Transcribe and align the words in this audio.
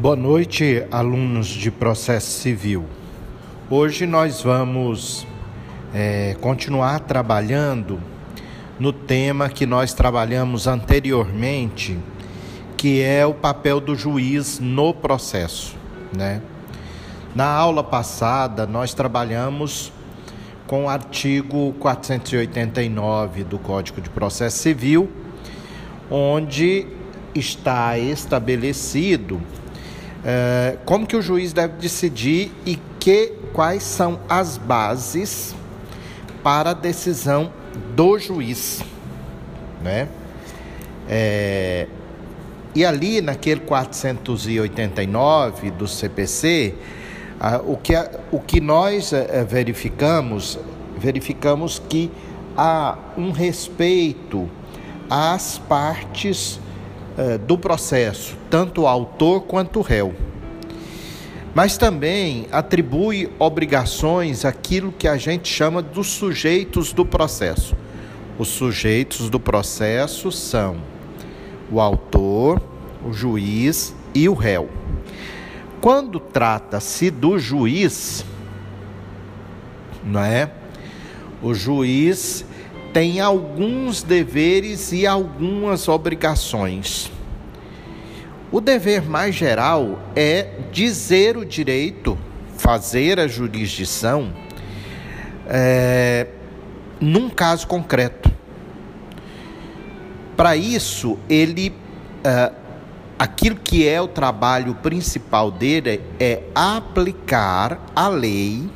Boa 0.00 0.16
noite, 0.16 0.82
alunos 0.90 1.46
de 1.46 1.70
processo 1.70 2.30
civil. 2.40 2.86
Hoje 3.68 4.06
nós 4.06 4.40
vamos 4.40 5.26
é, 5.92 6.34
continuar 6.40 7.00
trabalhando 7.00 8.00
no 8.78 8.94
tema 8.94 9.50
que 9.50 9.66
nós 9.66 9.92
trabalhamos 9.92 10.66
anteriormente, 10.66 11.98
que 12.78 13.02
é 13.02 13.26
o 13.26 13.34
papel 13.34 13.78
do 13.78 13.94
juiz 13.94 14.58
no 14.58 14.94
processo, 14.94 15.76
né? 16.16 16.40
Na 17.34 17.52
aula 17.52 17.84
passada 17.84 18.66
nós 18.66 18.94
trabalhamos 18.94 19.92
com 20.66 20.86
o 20.86 20.88
artigo 20.88 21.74
489 21.78 23.44
do 23.44 23.58
Código 23.58 24.00
de 24.00 24.08
Processo 24.08 24.60
Civil, 24.60 25.10
onde 26.10 26.86
está 27.34 27.98
estabelecido 27.98 29.38
é, 30.24 30.76
como 30.84 31.06
que 31.06 31.16
o 31.16 31.22
juiz 31.22 31.52
deve 31.52 31.74
decidir 31.78 32.52
e 32.66 32.76
que 32.98 33.32
quais 33.52 33.82
são 33.82 34.20
as 34.28 34.58
bases 34.58 35.54
para 36.42 36.70
a 36.70 36.74
decisão 36.74 37.52
do 37.94 38.18
juiz, 38.18 38.82
né? 39.82 40.08
É, 41.08 41.86
e 42.74 42.84
ali 42.84 43.20
naquele 43.20 43.60
489 43.60 45.70
do 45.72 45.86
CPC, 45.88 46.74
o, 47.66 47.76
que, 47.76 47.94
o 48.30 48.38
que 48.38 48.60
nós 48.60 49.12
é, 49.12 49.44
verificamos, 49.44 50.56
verificamos 50.96 51.82
que 51.88 52.08
há 52.56 52.96
um 53.16 53.32
respeito 53.32 54.48
às 55.08 55.58
partes 55.58 56.60
é, 57.20 57.36
do 57.36 57.58
processo, 57.58 58.34
tanto 58.48 58.80
o 58.80 58.86
autor 58.86 59.42
quanto 59.42 59.80
o 59.80 59.82
réu. 59.82 60.14
Mas 61.54 61.76
também 61.76 62.46
atribui 62.50 63.30
obrigações 63.38 64.46
àquilo 64.46 64.90
que 64.90 65.06
a 65.06 65.18
gente 65.18 65.46
chama 65.46 65.82
dos 65.82 66.06
sujeitos 66.06 66.94
do 66.94 67.04
processo. 67.04 67.76
Os 68.38 68.48
sujeitos 68.48 69.28
do 69.28 69.38
processo 69.38 70.32
são 70.32 70.78
o 71.70 71.78
autor, 71.78 72.58
o 73.04 73.12
juiz 73.12 73.94
e 74.14 74.26
o 74.26 74.32
réu. 74.32 74.70
Quando 75.78 76.18
trata-se 76.18 77.10
do 77.10 77.38
juiz, 77.38 78.24
não 80.02 80.20
é? 80.20 80.50
O 81.42 81.52
juiz 81.52 82.46
tem 82.92 83.20
alguns 83.20 84.02
deveres 84.02 84.92
e 84.92 85.06
algumas 85.06 85.88
obrigações. 85.88 87.10
O 88.52 88.60
dever 88.60 89.02
mais 89.02 89.34
geral 89.34 90.00
é 90.16 90.48
dizer 90.72 91.36
o 91.36 91.44
direito, 91.44 92.18
fazer 92.56 93.20
a 93.20 93.28
jurisdição 93.28 94.32
é, 95.46 96.26
num 97.00 97.30
caso 97.30 97.66
concreto. 97.66 98.30
Para 100.36 100.56
isso, 100.56 101.18
ele 101.28 101.72
é, 102.24 102.52
aquilo 103.18 103.56
que 103.56 103.86
é 103.86 104.00
o 104.00 104.08
trabalho 104.08 104.74
principal 104.76 105.50
dele 105.50 106.00
é 106.18 106.42
aplicar 106.54 107.78
a 107.94 108.08
lei 108.08 108.68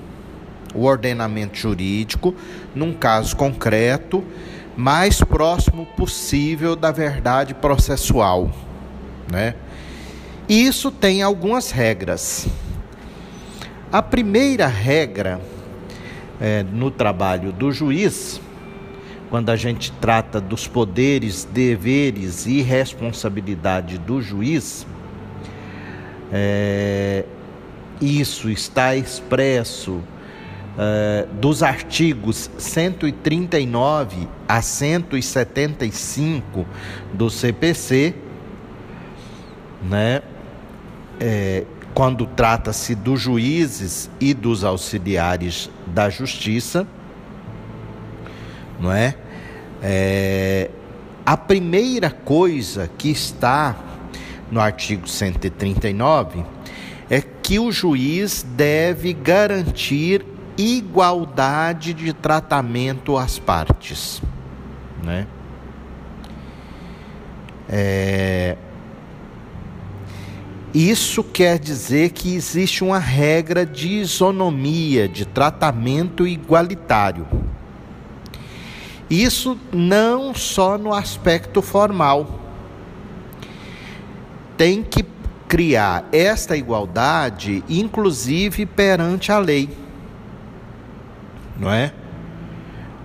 o 0.75 0.85
ordenamento 0.85 1.57
jurídico 1.57 2.35
num 2.75 2.93
caso 2.93 3.37
concreto, 3.37 4.25
mais 4.77 5.21
próximo 5.21 5.87
possível 5.97 6.75
da 6.75 6.91
verdade 6.91 7.55
processual, 7.55 8.51
né? 9.31 9.55
Isso 10.49 10.91
tem 10.91 11.23
algumas 11.23 11.71
regras. 11.71 12.47
A 13.91 14.03
primeira 14.03 14.67
regra 14.67 15.41
é, 16.41 16.63
no 16.65 16.91
trabalho 16.91 17.53
do 17.53 17.73
juiz, 17.73 18.41
quando 19.31 19.51
a 19.51 19.57
gente 19.57 19.91
trata 19.93 20.41
dos 20.41 20.67
poderes, 20.67 21.45
deveres 21.45 22.47
e 22.47 22.61
responsabilidade 22.61 23.97
do 23.99 24.21
juiz, 24.21 24.87
é, 26.33 27.25
isso 28.01 28.51
está 28.51 28.95
expresso 28.95 30.03
uh, 30.75 31.27
dos 31.35 31.63
artigos 31.63 32.51
139 32.59 34.29
a 34.49 34.61
175 34.61 36.67
do 37.13 37.31
CPC, 37.31 38.15
né? 39.83 40.23
É, 41.21 41.65
quando 41.95 42.27
trata-se 42.27 42.95
dos 42.95 43.21
juízes 43.21 44.11
e 44.21 44.35
dos 44.35 44.65
auxiliares 44.65 45.71
da 45.87 46.11
justiça, 46.11 46.85
não 48.81 48.91
é? 48.91 49.15
é? 49.81 50.71
A 51.25 51.37
primeira 51.37 52.11
coisa 52.11 52.91
que 52.99 53.11
está 53.11 53.77
no 54.51 54.61
artigo 54.61 55.09
139 55.09 56.45
é 57.09 57.21
que 57.21 57.61
o 57.61 57.71
juiz 57.71 58.45
deve 58.57 59.13
garantir 59.13 60.34
igualdade 60.57 61.95
de 61.95 62.13
tratamento 62.13 63.17
às 63.17 63.39
partes, 63.39 64.23
né? 65.03 65.27
É... 67.69 68.57
Isso 70.73 71.23
quer 71.23 71.59
dizer 71.59 72.11
que 72.11 72.35
existe 72.35 72.83
uma 72.83 72.99
regra 72.99 73.65
de 73.65 73.89
isonomia, 73.89 75.09
de 75.09 75.25
tratamento 75.25 76.27
igualitário. 76.27 77.27
Isso 79.09 79.57
não 79.73 80.35
só 80.35 80.77
no 80.77 80.93
aspecto 80.93 81.63
formal. 81.63 82.41
Tem 84.57 84.83
que 84.83 85.05
criar 85.47 86.09
esta 86.11 86.57
igualdade, 86.57 87.63
inclusive 87.69 88.67
perante 88.67 89.31
a 89.31 89.39
lei 89.39 89.84
não 91.59 91.71
é? 91.71 91.93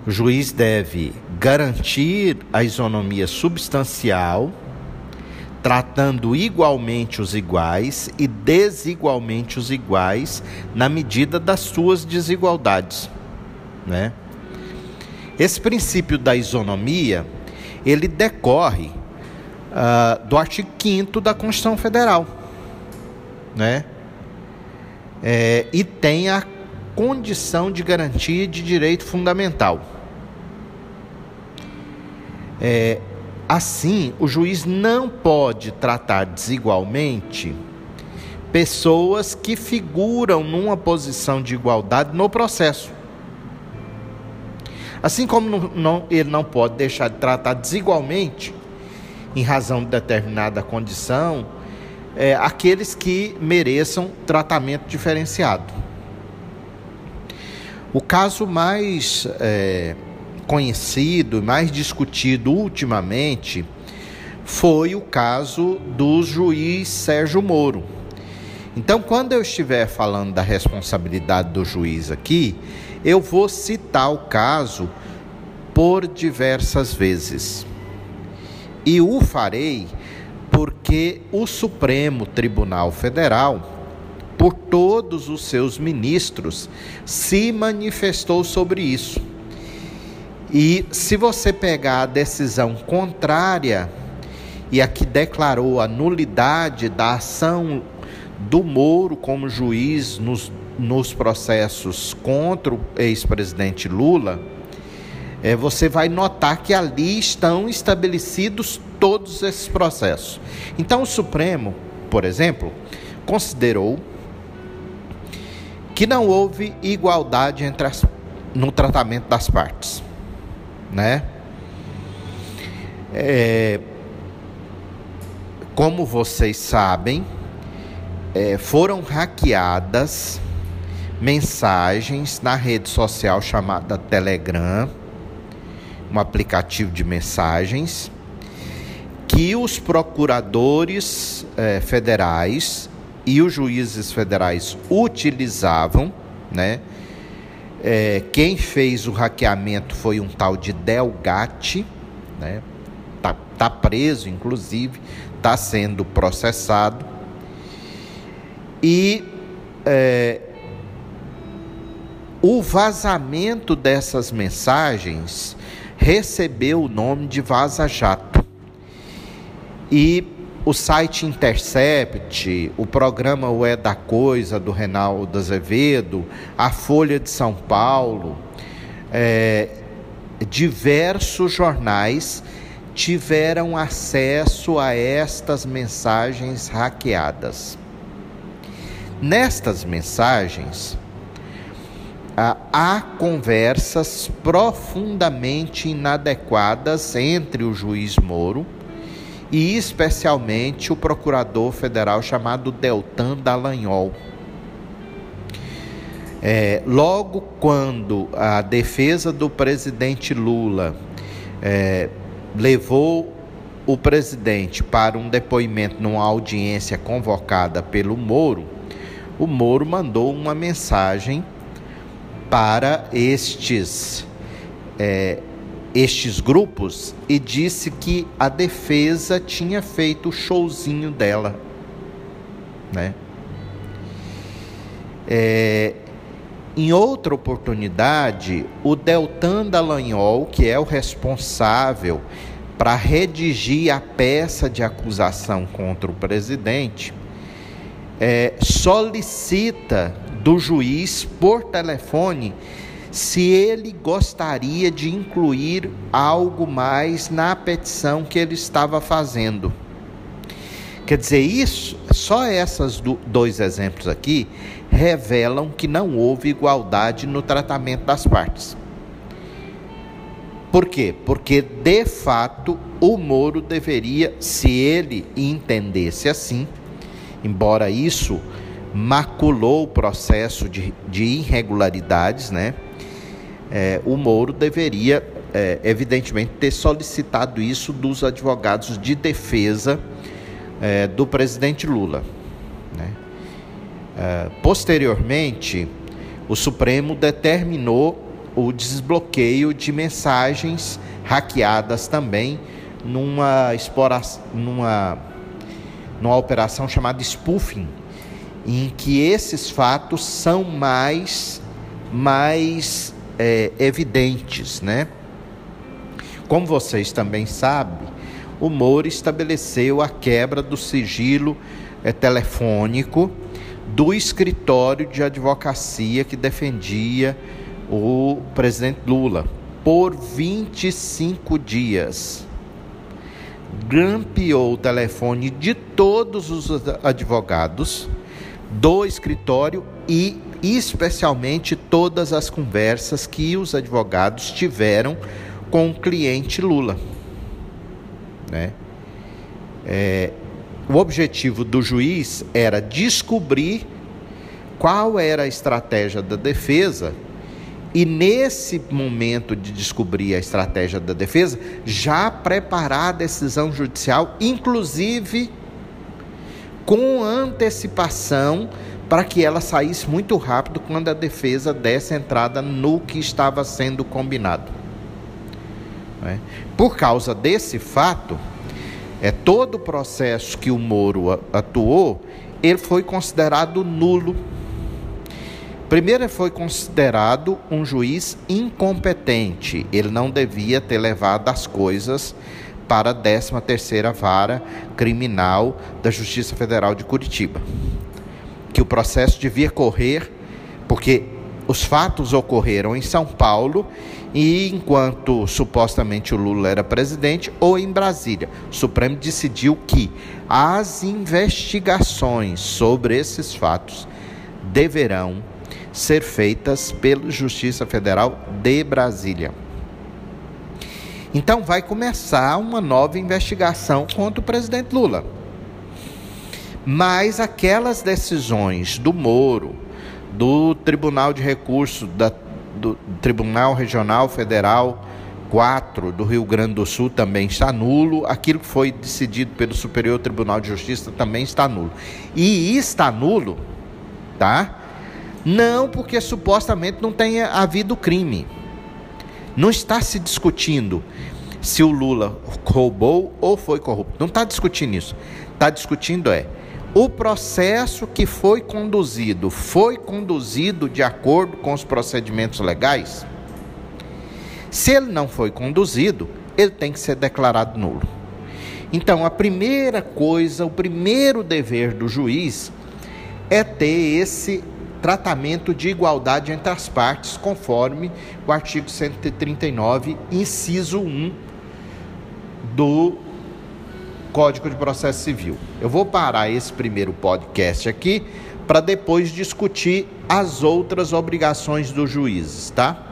O 0.08 0.12
juiz 0.12 0.52
deve 0.52 1.14
garantir 1.40 2.38
a 2.52 2.64
isonomia 2.64 3.28
substancial, 3.28 4.52
tratando 5.62 6.36
igualmente 6.36 7.22
os 7.22 7.36
iguais 7.36 8.10
e 8.18 8.28
desigualmente 8.28 9.60
os 9.60 9.72
iguais 9.72 10.42
na 10.74 10.88
medida 10.88 11.40
das 11.40 11.60
suas 11.60 12.06
desigualdades, 12.06 13.10
né? 13.86 14.14
Esse 15.38 15.60
princípio 15.60 16.18
da 16.18 16.36
isonomia, 16.36 17.26
ele 17.86 18.08
decorre 18.08 18.92
uh, 19.72 20.28
do 20.28 20.38
artigo 20.38 20.70
5 20.81 21.22
da 21.22 21.34
Constituição 21.34 21.78
Federal, 21.78 22.26
né? 23.56 23.86
É, 25.22 25.68
e 25.74 25.84
tem 25.84 26.30
a 26.30 26.42
condição 27.00 27.72
de 27.72 27.82
garantia 27.82 28.46
de 28.46 28.62
direito 28.62 29.06
fundamental. 29.06 29.80
É, 32.60 33.00
assim, 33.48 34.14
o 34.20 34.28
juiz 34.28 34.66
não 34.66 35.08
pode 35.08 35.72
tratar 35.72 36.26
desigualmente 36.26 37.56
pessoas 38.52 39.34
que 39.34 39.56
figuram 39.56 40.44
numa 40.44 40.76
posição 40.76 41.42
de 41.42 41.56
igualdade 41.56 42.14
no 42.14 42.28
processo. 42.30 42.92
Assim 45.01 45.25
como 45.25 45.50
não, 45.50 45.60
não, 45.74 46.06
ele 46.12 46.30
não 46.30 46.44
pode 46.44 46.75
deixar 46.75 47.07
de 47.07 47.16
tratar 47.16 47.54
desigualmente, 47.54 48.54
em 49.34 49.42
razão 49.42 49.86
de 49.86 49.90
determinada 49.92 50.62
condição, 50.62 51.46
é, 52.18 52.36
aqueles 52.36 52.94
que 52.94 53.38
mereçam 53.40 54.12
tratamento 54.25 54.86
diferenciado. 54.86 55.80
O 57.91 58.01
caso 58.01 58.45
mais 58.45 59.27
é, 59.39 59.95
conhecido, 60.45 61.41
mais 61.41 61.71
discutido 61.71 62.51
ultimamente, 62.51 63.65
foi 64.45 64.95
o 64.95 65.01
caso 65.01 65.80
do 65.97 66.21
juiz 66.21 66.88
Sérgio 66.88 67.41
Moro. 67.41 67.83
Então, 68.77 69.01
quando 69.01 69.33
eu 69.33 69.41
estiver 69.41 69.88
falando 69.88 70.33
da 70.33 70.41
responsabilidade 70.41 71.50
do 71.50 71.65
juiz 71.65 72.12
aqui, 72.12 72.56
eu 73.03 73.19
vou 73.19 73.50
citar 73.50 74.12
o 74.13 74.19
caso 74.19 74.89
por 75.74 76.07
diversas 76.07 76.94
vezes. 76.94 77.65
E 78.86 79.01
o 79.01 79.19
farei 79.21 79.88
porque 80.51 81.21
o 81.31 81.47
Supremo 81.47 82.25
Tribunal 82.25 82.91
Federal 82.91 83.79
todos 85.00 85.30
os 85.30 85.46
seus 85.46 85.80
ministros, 85.80 86.69
se 87.06 87.54
manifestou 87.54 88.44
sobre 88.44 88.81
isso. 88.81 89.22
E 90.51 90.86
se 90.92 91.16
você 91.16 91.54
pegar 91.54 92.01
a 92.01 92.06
decisão 92.06 92.75
contrária 92.75 93.90
e 94.69 94.81
a 94.81 94.90
que 94.90 95.06
declarou 95.06 95.80
a 95.80 95.88
nulidade 95.88 96.90
da 96.90 97.13
ação 97.13 97.81
do 98.40 98.62
Moro 98.62 99.16
como 99.16 99.48
juiz 99.48 100.18
nos, 100.19 100.51
nos 100.78 101.13
processos 101.13 102.13
contra 102.22 102.74
o 102.74 102.81
ex-presidente 102.98 103.88
Lula, 103.88 104.38
é, 105.42 105.56
você 105.56 105.88
vai 105.88 106.10
notar 106.10 106.62
que 106.62 106.74
ali 106.74 107.18
estão 107.18 107.69
estabelecidos 107.69 108.81
todos 109.00 109.44
esses 109.44 109.69
processos. 109.69 110.42
Então, 110.78 111.04
o 111.04 111.06
Supremo, 111.06 111.74
por 112.10 112.25
exemplo, 112.25 112.74
considerou 113.25 113.98
que 116.00 116.07
não 116.07 116.28
houve 116.28 116.74
igualdade 116.81 117.66
entre 117.66 117.86
as, 117.86 118.06
no 118.56 118.72
tratamento 118.72 119.28
das 119.28 119.50
partes, 119.50 120.01
né? 120.94 121.24
É, 123.13 123.81
como 125.75 126.06
vocês 126.06 126.56
sabem, 126.56 127.25
é, 128.34 128.57
foram 128.57 129.01
hackeadas 129.01 130.40
mensagens 131.19 132.40
na 132.42 132.56
rede 132.56 132.88
social 132.88 133.42
chamada 133.42 133.98
Telegram, 133.98 134.90
um 136.10 136.18
aplicativo 136.18 136.92
de 136.92 137.04
mensagens, 137.04 138.10
que 139.28 139.54
os 139.54 139.78
procuradores 139.78 141.46
é, 141.57 141.81
federais 141.81 142.88
e 143.30 143.44
os 143.44 143.54
juízes 143.54 144.12
federais 144.12 144.76
utilizavam, 144.90 146.12
né? 146.52 146.80
É, 147.84 148.24
quem 148.34 148.58
fez 148.58 149.06
o 149.06 149.12
hackeamento 149.12 149.94
foi 149.94 150.20
um 150.20 150.28
tal 150.28 150.58
de 150.58 150.74
Delgatti, 150.74 151.86
né? 152.40 152.64
Tá, 153.22 153.36
tá 153.56 153.70
preso, 153.70 154.28
inclusive, 154.28 155.00
está 155.38 155.56
sendo 155.56 156.04
processado. 156.04 157.06
E 158.81 159.24
é, 159.86 160.42
o 162.42 162.64
vazamento 162.64 163.75
dessas 163.75 164.32
mensagens 164.32 165.56
recebeu 165.98 166.82
o 166.82 166.90
nome 166.90 167.28
de 167.28 167.42
Vaza 167.42 167.88
Jato. 167.88 168.44
E 169.92 170.38
o 170.66 170.74
site 170.74 171.26
Intercept, 171.26 172.72
o 172.78 172.86
programa 172.86 173.50
O 173.50 173.66
É 173.66 173.78
da 173.78 173.96
Coisa, 173.96 174.60
do 174.60 174.72
Reinaldo 174.72 175.38
Azevedo, 175.38 176.26
a 176.58 176.70
Folha 176.70 177.20
de 177.20 177.30
São 177.30 177.54
Paulo, 177.54 178.38
é, 179.12 179.70
diversos 180.50 181.54
jornais 181.54 182.44
tiveram 182.94 183.78
acesso 183.78 184.78
a 184.78 184.94
estas 184.94 185.66
mensagens 185.66 186.68
hackeadas. 186.68 187.78
Nestas 189.22 189.86
mensagens, 189.86 190.98
há 192.36 193.02
conversas 193.18 194.30
profundamente 194.44 195.90
inadequadas 195.90 197.16
entre 197.16 197.64
o 197.64 197.74
juiz 197.74 198.18
Moro 198.18 198.66
e 199.51 199.75
especialmente 199.75 200.94
o 200.94 200.96
procurador 200.96 201.72
federal 201.72 202.22
chamado 202.22 202.72
Deltan 202.72 203.38
Dallagnol. 203.38 204.13
É, 206.42 206.81
logo 206.86 207.42
quando 207.60 208.30
a 208.34 208.62
defesa 208.62 209.34
do 209.34 209.50
presidente 209.50 210.34
Lula 210.34 210.96
é, 211.62 212.10
levou 212.56 213.34
o 213.86 213.98
presidente 213.98 214.84
para 214.84 215.18
um 215.18 215.28
depoimento 215.28 216.01
numa 216.01 216.24
audiência 216.24 216.98
convocada 216.98 217.81
pelo 217.81 218.16
Moro, 218.16 218.66
o 219.38 219.48
Moro 219.48 219.86
mandou 219.86 220.34
uma 220.34 220.54
mensagem 220.54 221.44
para 222.50 223.06
estes, 223.12 224.25
é, 224.98 225.40
estes 225.94 226.39
grupos 226.39 227.15
e 227.27 227.39
disse 227.39 227.89
que 227.91 228.27
a 228.39 228.50
defesa 228.50 229.39
tinha 229.39 229.81
feito 229.81 230.30
o 230.30 230.31
showzinho 230.31 231.12
dela. 231.12 231.56
Né? 232.94 233.13
É, 235.27 235.94
em 236.75 236.94
outra 236.94 237.33
oportunidade, 237.33 238.65
o 238.83 238.95
Deltan 238.95 239.65
Dallagnol, 239.65 240.45
que 240.45 240.68
é 240.68 240.80
o 240.80 240.83
responsável 240.83 242.21
para 242.77 242.95
redigir 242.95 243.94
a 243.94 244.00
peça 244.00 244.69
de 244.69 244.81
acusação 244.81 245.65
contra 245.65 246.09
o 246.09 246.13
presidente, 246.13 247.13
é, 248.19 248.53
solicita 248.62 250.15
do 250.41 250.57
juiz 250.57 251.25
por 251.25 251.65
telefone 251.65 252.53
se 253.12 253.42
ele 253.42 253.92
gostaria 253.92 254.92
de 254.92 255.10
incluir 255.10 255.90
algo 256.12 256.68
mais 256.68 257.30
na 257.30 257.56
petição 257.56 258.24
que 258.24 258.38
ele 258.38 258.54
estava 258.54 259.02
fazendo. 259.02 259.74
Quer 261.06 261.18
dizer, 261.18 261.40
isso, 261.40 261.98
só 262.12 262.46
esses 262.46 263.02
dois 263.26 263.60
exemplos 263.60 264.08
aqui 264.08 264.48
revelam 264.92 265.72
que 265.76 265.88
não 265.88 266.16
houve 266.16 266.50
igualdade 266.50 267.26
no 267.26 267.42
tratamento 267.42 268.06
das 268.06 268.28
partes. 268.28 268.78
Por 270.72 270.86
quê? 270.86 271.16
Porque, 271.26 271.64
de 271.64 272.06
fato, 272.06 272.78
o 273.02 273.18
Moro 273.18 273.60
deveria, 273.60 274.36
se 274.40 274.70
ele 274.70 275.26
entendesse 275.36 276.30
assim, 276.30 276.68
embora 277.44 277.90
isso 277.90 278.40
maculou 278.94 279.84
o 279.84 279.88
processo 279.88 280.70
de, 280.70 280.94
de 281.08 281.24
irregularidades, 281.24 282.52
né? 282.52 282.76
É, 283.71 284.01
o 284.06 284.18
Moro 284.18 284.51
deveria, 284.51 285.24
é, 285.54 285.80
evidentemente, 285.83 286.51
ter 286.60 286.71
solicitado 286.71 287.62
isso 287.62 287.94
dos 287.94 288.24
advogados 288.24 288.98
de 288.98 289.13
defesa 289.13 290.00
é, 290.81 291.07
do 291.07 291.27
presidente 291.27 291.86
Lula. 291.86 292.24
Né? 292.98 293.12
É, 294.18 294.50
posteriormente, 294.63 295.88
o 296.48 296.56
Supremo 296.56 297.13
determinou 297.13 298.30
o 298.56 298.71
desbloqueio 298.71 299.74
de 299.74 299.91
mensagens 299.91 301.00
hackeadas 301.24 302.08
também 302.08 302.60
numa, 303.05 303.74
exploração, 303.75 304.41
numa, 304.53 305.17
numa 306.20 306.36
operação 306.36 306.88
chamada 306.88 307.22
spoofing, 307.22 307.88
em 308.65 308.91
que 308.98 309.22
esses 309.22 309.70
fatos 309.70 310.25
são 310.25 310.63
mais, 310.63 311.62
mais 312.12 313.13
é, 313.39 313.72
evidentes, 313.79 314.81
né? 314.81 315.08
Como 316.50 316.65
vocês 316.65 317.13
também 317.13 317.46
sabem, 317.46 318.08
o 318.60 318.69
Moro 318.69 319.08
estabeleceu 319.08 320.01
a 320.01 320.10
quebra 320.10 320.62
do 320.62 320.75
sigilo 320.75 321.55
é, 322.03 322.12
telefônico 322.12 323.31
do 323.96 324.13
escritório 324.13 325.08
de 325.08 325.24
advocacia 325.24 326.24
que 326.24 326.36
defendia 326.36 327.38
o 327.89 328.41
presidente 328.53 329.00
Lula 329.08 329.48
por 329.84 330.15
25 330.15 331.58
dias. 331.58 332.46
Grampeou 333.88 334.74
o 334.74 334.77
telefone 334.77 335.50
de 335.50 335.74
todos 335.74 336.51
os 336.51 336.69
advogados 337.03 338.10
do 338.69 339.05
escritório 339.05 339.84
e 340.08 340.38
especialmente 340.62 341.75
todas 341.75 342.34
as 342.34 342.50
conversas 342.50 343.25
que 343.25 343.56
os 343.56 343.74
advogados 343.74 344.51
tiveram 344.51 345.18
com 345.70 345.89
o 345.89 345.94
cliente 345.94 346.62
Lula. 346.62 346.98
Né? 348.51 348.74
É, 349.86 350.32
o 350.89 350.96
objetivo 350.96 351.63
do 351.63 351.82
juiz 351.82 352.44
era 352.54 352.82
descobrir 352.82 353.86
qual 354.78 355.20
era 355.20 355.44
a 355.44 355.48
estratégia 355.48 356.22
da 356.22 356.36
defesa 356.36 357.13
e 357.94 358.06
nesse 358.06 358.82
momento 358.92 359.56
de 359.56 359.72
descobrir 359.72 360.36
a 360.36 360.39
estratégia 360.39 361.00
da 361.00 361.13
defesa, 361.13 361.60
já 361.86 362.30
preparar 362.30 363.10
a 363.10 363.18
decisão 363.18 363.72
judicial, 363.72 364.36
inclusive 364.39 365.50
com 366.86 367.24
antecipação, 367.24 368.70
para 369.10 369.24
que 369.24 369.44
ela 369.44 369.60
saísse 369.60 370.08
muito 370.08 370.38
rápido 370.38 370.80
quando 370.80 371.10
a 371.10 371.13
defesa 371.13 371.74
desse 371.74 372.13
entrada 372.13 372.62
no 372.62 373.00
que 373.00 373.18
estava 373.18 373.63
sendo 373.63 374.06
combinado. 374.06 374.72
É? 376.24 376.38
Por 376.78 376.96
causa 376.96 377.34
desse 377.34 377.80
fato, 377.80 378.38
é 379.22 379.32
todo 379.32 379.75
o 379.75 379.80
processo 379.80 380.58
que 380.58 380.70
o 380.70 380.78
Moro 380.78 381.39
atuou, 381.51 382.22
ele 382.62 382.78
foi 382.78 383.01
considerado 383.01 383.84
nulo. 383.84 384.36
Primeiro, 385.89 386.24
ele 386.24 386.30
foi 386.30 386.51
considerado 386.51 387.58
um 387.72 387.84
juiz 387.84 388.38
incompetente. 388.48 389.88
Ele 389.92 390.10
não 390.10 390.30
devia 390.30 390.80
ter 390.80 391.00
levado 391.00 391.50
as 391.50 391.66
coisas 391.66 392.36
para 392.88 393.12
a 393.12 393.16
13ª 393.16 394.13
Vara 394.13 394.62
Criminal 394.96 395.78
da 396.04 396.12
Justiça 396.12 396.56
Federal 396.56 396.94
de 396.94 397.04
Curitiba. 397.04 397.60
Que 398.74 398.82
o 398.82 398.86
processo 398.86 399.40
devia 399.40 399.70
correr, 399.70 400.32
porque 400.88 401.24
os 401.68 401.84
fatos 401.84 402.34
ocorreram 402.34 402.96
em 402.96 403.02
São 403.02 403.26
Paulo 403.26 403.86
e 404.34 404.70
enquanto 404.74 405.46
supostamente 405.46 406.34
o 406.34 406.38
Lula 406.38 406.70
era 406.70 406.84
presidente 406.84 407.52
ou 407.60 407.78
em 407.78 407.92
Brasília. 407.92 408.50
O 408.72 408.76
Supremo 408.76 409.16
decidiu 409.16 409.78
que 409.86 410.12
as 410.48 411.04
investigações 411.04 412.60
sobre 412.60 413.18
esses 413.18 413.54
fatos 413.54 414.08
deverão 414.74 415.44
ser 415.92 416.22
feitas 416.22 416.92
pela 416.92 417.30
Justiça 417.30 417.86
Federal 417.86 418.40
de 418.64 418.84
Brasília. 418.84 419.52
Então 421.34 421.62
vai 421.62 421.82
começar 421.82 422.58
uma 422.58 422.82
nova 422.82 423.20
investigação 423.20 424.08
contra 424.16 424.40
o 424.40 424.44
presidente 424.44 424.94
Lula. 424.94 425.24
Mas 426.86 427.39
aquelas 427.39 428.01
decisões 428.01 428.98
do 428.98 429.13
Moro, 429.13 429.75
do 430.33 430.74
Tribunal 430.75 431.33
de 431.33 431.41
Recursos, 431.41 432.07
da, 432.15 432.31
do 432.75 432.98
Tribunal 433.21 433.74
Regional 433.74 434.29
Federal 434.29 435.05
4 435.50 436.12
do 436.12 436.24
Rio 436.24 436.45
Grande 436.45 436.75
do 436.75 436.86
Sul 436.86 437.09
também 437.09 437.48
está 437.48 437.74
nulo, 437.74 438.25
aquilo 438.25 438.59
que 438.59 438.65
foi 438.65 438.91
decidido 438.91 439.51
pelo 439.55 439.74
Superior 439.74 440.19
Tribunal 440.19 440.62
de 440.62 440.69
Justiça 440.69 441.12
também 441.12 441.43
está 441.43 441.67
nulo. 441.67 441.91
E 442.36 442.77
está 442.77 443.12
nulo, 443.12 443.57
tá? 444.38 444.77
Não 445.43 445.89
porque 445.89 446.21
supostamente 446.21 447.01
não 447.01 447.12
tenha 447.12 447.48
havido 447.48 447.95
crime. 447.95 448.48
Não 449.57 449.69
está 449.69 450.01
se 450.01 450.19
discutindo 450.19 451.03
se 451.62 451.83
o 451.83 451.89
Lula 451.89 452.39
roubou 452.63 453.33
ou 453.41 453.57
foi 453.57 453.79
corrupto. 453.79 454.13
Não 454.19 454.27
está 454.27 454.43
discutindo 454.43 454.93
isso. 454.93 455.15
Está 455.53 455.69
discutindo 455.69 456.31
é 456.31 456.45
o 456.93 457.08
processo 457.08 458.08
que 458.08 458.25
foi 458.25 458.62
conduzido 458.62 459.50
foi 459.50 459.98
conduzido 459.98 460.89
de 460.89 461.03
acordo 461.03 461.58
com 461.58 461.74
os 461.74 461.84
procedimentos 461.84 462.60
legais? 462.60 463.25
Se 464.72 464.91
ele 464.91 465.12
não 465.12 465.27
foi 465.27 465.51
conduzido, 465.51 466.27
ele 466.58 466.72
tem 466.72 466.91
que 466.91 467.00
ser 467.00 467.15
declarado 467.15 467.79
nulo. 467.79 468.01
Então, 468.91 469.24
a 469.24 469.29
primeira 469.29 470.01
coisa, 470.01 470.65
o 470.65 470.69
primeiro 470.69 471.43
dever 471.43 471.93
do 471.93 472.08
juiz 472.08 472.72
é 473.50 473.63
ter 473.63 474.19
esse 474.19 474.63
tratamento 475.01 475.74
de 475.74 475.89
igualdade 475.89 476.51
entre 476.51 476.72
as 476.72 476.89
partes, 476.89 477.38
conforme 477.38 478.12
o 478.48 478.51
artigo 478.51 478.89
139, 478.89 480.17
inciso 480.31 481.00
1 481.00 481.34
do 482.75 483.28
Código 484.31 484.69
de 484.69 484.75
Processo 484.75 485.24
Civil. 485.24 485.57
Eu 485.81 485.89
vou 485.89 486.05
parar 486.05 486.50
esse 486.50 486.71
primeiro 486.71 487.13
podcast 487.13 487.89
aqui 487.89 488.24
para 488.67 488.79
depois 488.79 489.29
discutir 489.29 490.07
as 490.27 490.63
outras 490.63 491.12
obrigações 491.12 491.91
dos 491.91 492.09
juízes, 492.09 492.69
tá? 492.69 493.09